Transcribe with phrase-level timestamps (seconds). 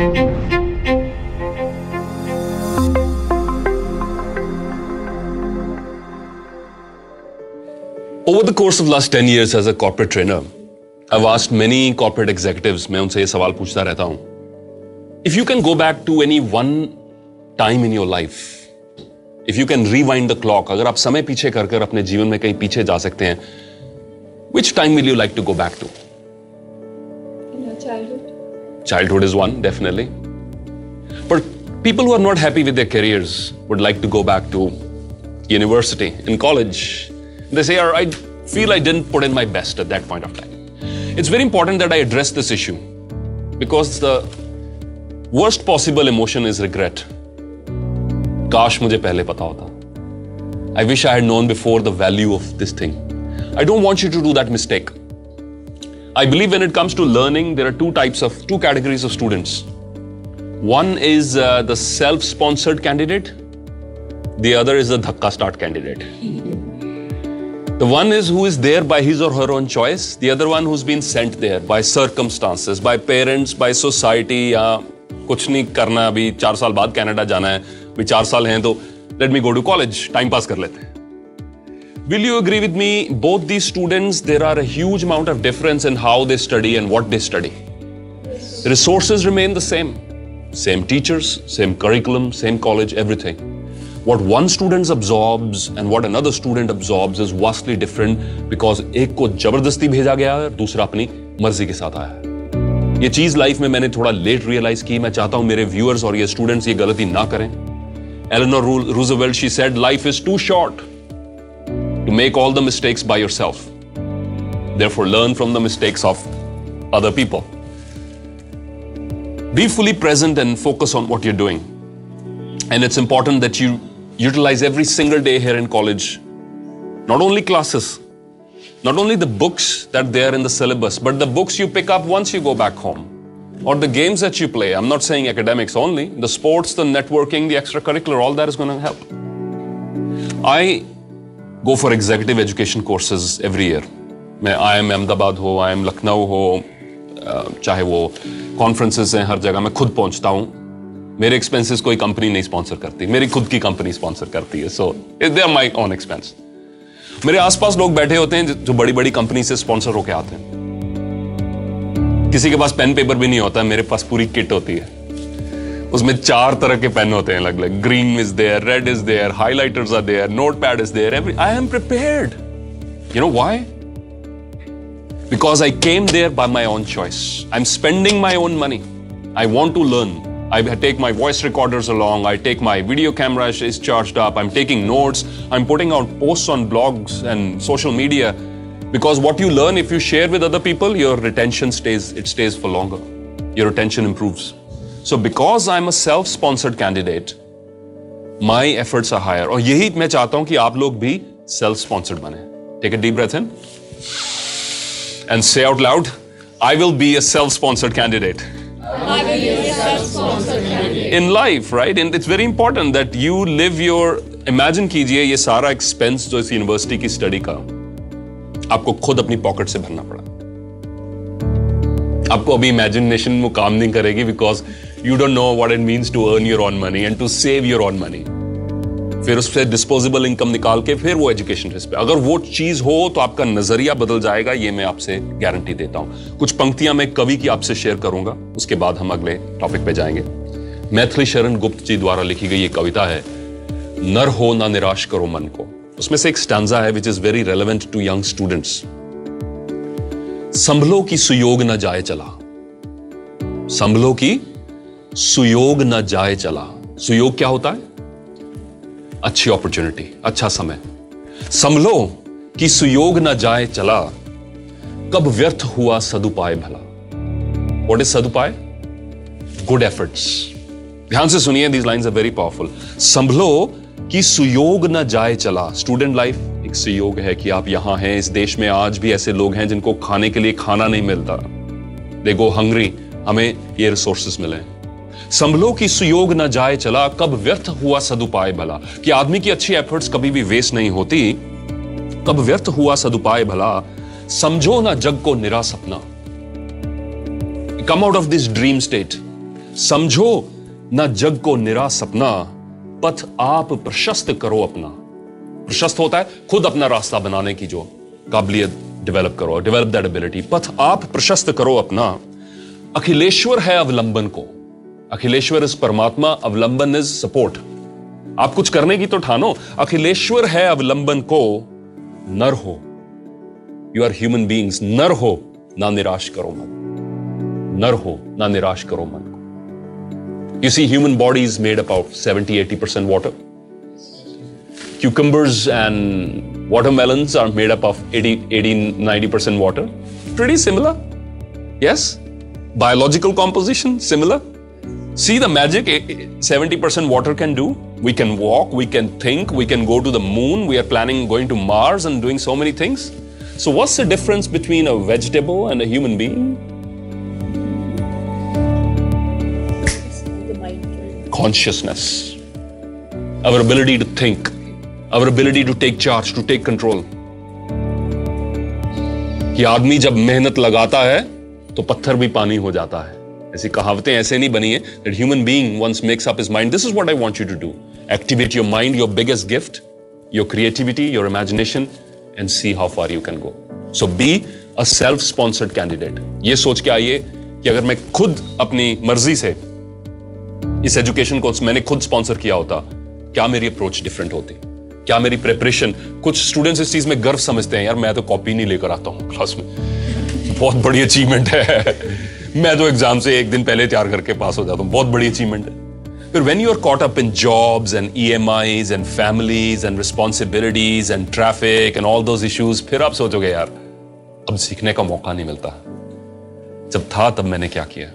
[0.00, 0.08] Over
[8.44, 10.42] the course of the last 10 years as a corporate trainer,
[11.10, 14.18] I've asked many corporate executives, मैं उनसे ये सवाल पूछता रहता हूँ.
[15.26, 16.96] If you can go back to any one
[17.58, 18.68] time in your life,
[19.46, 22.40] if you can rewind the clock, अगर आप समय पीछे कर कर अपने जीवन में
[22.40, 23.40] कहीं पीछे जा सकते हैं,
[24.52, 26.09] which time will you like to go back to?
[28.90, 30.06] Childhood is one, definitely.
[31.28, 31.44] But
[31.84, 34.72] people who are not happy with their careers would like to go back to
[35.48, 37.12] university in college.
[37.52, 38.10] They say, I
[38.54, 40.50] feel I didn't put in my best at that point of time.
[41.16, 42.76] It's very important that I address this issue
[43.58, 44.28] because the
[45.30, 47.04] worst possible emotion is regret.
[48.50, 49.66] Kash mujhe pehle pata hota.
[50.74, 52.96] I wish I had known before the value of this thing.
[53.56, 54.90] I don't want you to do that mistake.
[56.15, 59.11] I believe when it comes to learning, there are two types of, two categories of
[59.11, 59.63] students.
[60.61, 63.33] One is uh, the self sponsored candidate,
[64.39, 65.99] the other is the dhakka start candidate.
[67.79, 70.63] The one is who is there by his or her own choice, the other one
[70.63, 74.51] who's been sent there by circumstances, by parents, by society.
[74.51, 74.65] या
[75.27, 77.59] कुछ नहीं करना अभी चार साल बाद Canada जाना है
[77.93, 78.73] अभी चार साल हैं तो
[79.21, 80.98] let me go to college time pass कर लेते हैं
[82.09, 83.09] Will you agree with me?
[83.09, 86.87] Both these students, there are a huge amount of difference in how they study and
[86.87, 87.51] what they study.
[88.63, 89.89] Resources remain the same.
[90.53, 93.37] Same teachers, same curriculum, same college, everything.
[94.05, 99.27] What one student absorbs and what another student absorbs is vastly different because एक को
[99.27, 101.09] जबरदस्ती भेजा गया है दूसरा अपनी
[101.41, 105.09] मर्जी के साथ आया है ये चीज लाइफ में मैंने थोड़ा लेट रियलाइज की मैं
[105.11, 107.47] चाहता हूं मेरे व्यूअर्स और ये स्टूडेंट्स ये गलती ना करें
[108.33, 108.63] Eleanor
[108.95, 110.81] Roosevelt she said life is too short
[112.10, 113.70] to make all the mistakes by yourself.
[114.76, 116.18] Therefore, learn from the mistakes of
[116.92, 117.42] other people.
[119.54, 121.60] Be fully present and focus on what you're doing.
[122.72, 123.80] And it's important that you
[124.18, 126.18] utilize every single day here in college,
[127.06, 128.00] not only classes,
[128.82, 132.04] not only the books that are in the syllabus, but the books you pick up
[132.06, 133.06] once you go back home.
[133.64, 134.74] Or the games that you play.
[134.74, 136.08] I'm not saying academics only.
[136.08, 138.98] The sports, the networking, the extracurricular, all that is going to help.
[140.44, 140.84] I
[141.66, 143.86] go for executive education courses every year
[144.44, 146.62] मैं I M Ahmedabad हो I am Lucknow हो
[147.64, 148.12] चाहे वो
[148.58, 153.06] conferences हैं हर जगह, मैं खुद पहुँचता हूँ। मेरे एक्सपेंसेस कोई कंपनी नहीं स्पॉन्सर करती,
[153.06, 156.34] मेरी खुद की कंपनी स्पॉन्सर करती है so they are my own expense
[157.26, 160.44] मेरे आसपास लोग बैठे होते हैं जो बड़ी बड़ी कंपनी से स्पॉन्सर होके आते हैं।
[162.32, 164.99] किसी के पास पेन पेपर भी नहीं होता, मेरे पास पूरी किट होती है।
[165.93, 169.31] उसमें चार तरह के पेन होते हैं अलग अलग green is there red is there
[169.43, 172.33] highlighters are there note pad is there every I am prepared
[173.15, 173.63] you know why
[175.29, 177.45] because I came there by my own choice.
[177.51, 178.81] I'm spending my own money.
[179.35, 180.11] I want to learn.
[180.51, 182.25] I take my voice recorders along.
[182.27, 184.37] I take my video camera is charged up.
[184.37, 185.25] I'm taking notes.
[185.51, 188.33] I'm putting out posts on blogs and social media.
[188.91, 192.55] Because what you learn, if you share with other people, your retention stays, it stays
[192.55, 192.99] for longer.
[193.55, 194.53] Your retention improves.
[195.03, 197.35] So because I'm a self-sponsored candidate,
[198.41, 199.47] my efforts are higher.
[199.47, 201.19] और यही मैं चाहता हूं कि आप लोग भी
[201.59, 202.43] self-sponsored बने.
[202.83, 203.49] Take a deep breath in.
[205.29, 206.09] and say out loud,
[206.61, 208.45] I will be a self sponsored candidate.
[208.83, 211.13] I will be a self-sponsored candidate.
[211.13, 211.97] In life, right?
[211.97, 214.19] And it's very important that you live your.
[214.47, 217.53] Imagine कीजिए ये सारा expense जो इस university की study का
[218.75, 220.23] आपको खुद अपनी पॉकेट से भरना पड़ा
[222.33, 224.61] आपको अभी इमेजिनेशन वो काम नहीं करेगी because
[225.06, 227.82] you don't know what it means to earn your own money and to save your
[227.82, 228.24] own money
[229.24, 233.20] फिर उससे डिस्पोजेबल इनकम निकाल के फिर वो एजुकेशन पे। अगर वो चीज़ हो तो
[233.20, 237.48] आपका नज़रिया बदल जाएगा, ये मैं आपसे गारंटी देता हूँ। कुछ पंक्तियाँ मैं कवि की
[237.48, 240.22] आपसे शेयर करूँगा, उसके बाद हम अगले टॉपिक पे जाएँगे।
[240.96, 243.22] मैथिली शरण गुप्त जी द्वारा लिखी गई ये कविता है,
[244.04, 245.66] नर हो ना निराश करो मन को।
[245.98, 248.82] उसमें से एक स्टैंडा है which is very relevant to young students
[250.58, 252.36] संभलो की सुयोग ना जाए चला।
[253.70, 254.40] संभलो की
[255.14, 257.78] सुयोग न जाए चला। सुयोग क्या होता है?
[259.24, 260.78] अच्छी अपॉर्चुनिटी अच्छा समय।
[261.42, 262.22] संभलो
[262.58, 264.00] कि सुयोग न जाए चला,
[265.14, 266.78] कब व्यर्थ हुआ सदुपाय भला।
[267.86, 268.54] वॉट इज़ सदुपाय?
[269.68, 270.54] गुड एफर्ट्स
[271.10, 273.74] ध्यान से सुनिए these lines are very powerful संभलो
[274.12, 276.36] कि सुयोग न जाए चला। स्टूडेंट लाइफ
[276.66, 279.68] एक सुयोग है कि आप यहाँ हैं, इस देश में आज भी ऐसे लोग हैं
[279.68, 281.36] जिनको खाने के लिए खाना नहीं मिलता।
[282.24, 282.94] दे गो हंग्री
[283.28, 284.79] हमें ये रिसोर्सेस मिले।
[285.30, 288.74] संभलो की सुयोग न जाए चला, कब व्यर्थ हुआ सदुपाय भला?
[288.74, 291.32] कि आदमी की अच्छी एफर्ट्स कभी भी वेस्ट नहीं होती,
[292.26, 293.84] कब व्यर्थ हुआ सदुपाय भला?
[294.28, 296.00] समझो ना जग को निरा सपना।
[297.84, 299.14] Come out of this dream state
[299.76, 300.48] समझो
[300.92, 302.56] ना जग को निरा सपना।
[303.04, 304.88] पथ आप प्रशस्त करो अपना।
[305.66, 307.88] प्रशस्त होता है खुद अपना रास्ता बनाने की जो
[308.32, 312.18] काबिलियत डेवलप करो डेवलप दैट एबिलिटी पथ आप प्रशस्त करो अपना।
[312.96, 314.59] अखिलेश्वर है अवलंबन को।
[315.12, 317.58] अखिलेश्वर इज़ परमात्मा अवलंबन इज़ सपोर्ट
[318.40, 319.54] आप कुछ करने की तो ठानो
[319.84, 321.42] अखिलेश्वर है अवलंबन को
[322.42, 322.74] नर हो
[323.96, 325.32] यू आर ह्यूमन बींग्स नर हो
[325.78, 331.44] ना निराश करो मन नर हो ना निराश करो मन को you see human body
[331.44, 333.38] is made about seventy eighty percent water
[335.02, 338.72] cucumbers and watermelons are made up of 80, 80
[339.04, 339.84] 90% water.
[340.36, 340.92] Pretty similar.
[341.80, 342.18] Yes?
[342.76, 344.40] Biological composition, similar.
[345.15, 347.67] See the magic 70% water can do.
[348.01, 350.67] We can walk, we can think, we can go to the moon.
[350.67, 353.11] We are planning going to Mars and doing so many things.
[353.57, 356.57] So, what's the difference between a vegetable and a human being?
[361.31, 362.35] Consciousness,
[363.45, 364.51] our ability to think,
[365.13, 367.03] our ability to take charge, to take control.
[369.55, 371.21] कि आदमी जब मेहनत लगाता है
[371.75, 373.18] तो पत्थर भी पानी हो जाता है
[373.54, 376.86] ऐसी कहावतें ऐसे नहीं बनी है that human being once makes up his mind this
[376.86, 377.72] is what I want you to do
[378.12, 379.82] activate your mind your biggest gift
[380.34, 381.88] your creativity your imagination
[382.38, 383.54] and see how far you can go
[383.94, 384.42] so be
[384.78, 387.18] a self sponsored candidate ये सोच के आइए
[387.62, 389.54] कि अगर मैं खुद अपनी मर्ज़ी से
[390.86, 392.76] इस एजुकेशन को मैंने खुद स्पॉन्सर किया होता,
[393.34, 394.54] क्या मेरी अप्रोच डिफरेंट होती?
[395.06, 395.92] क्या मेरी प्रेपरेशन
[396.24, 399.10] कुछ स्टूडेंट्स इस चीज़ में गर्व समझते हैं, यार मैं तो कॉपी नहीं लेकर आता
[399.10, 399.66] हूँ क्लास में।
[400.58, 404.64] बहुत बड़ी अचीवमेंट है। मैं तो एग्ज़ाम से एक दिन पहले तैयार करके पास हो
[404.64, 408.10] जाता हूँ। बहुत बड़ी अचीवमेंट है। फिर when you are caught up in jobs and
[408.16, 413.12] E M Is and families and responsibilities and traffic and all those issues फिर आप
[413.12, 413.70] सोचोगे, यार,
[414.50, 415.68] अब सीखने का मौका नहीं मिलता।
[416.92, 418.10] जब था, तब मैंने क्या किया?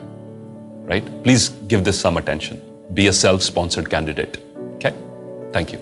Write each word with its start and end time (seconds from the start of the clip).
Right 0.89 1.09
please 1.23 1.49
give 1.63 1.79
this 1.79 2.01
some 2.01 2.15
attention 2.15 2.57
be 2.91 3.07
a 3.07 3.11
self 3.13 3.41
sponsored 3.41 3.87
candidate 3.87 4.37
thank 5.55 5.73
you 5.73 5.79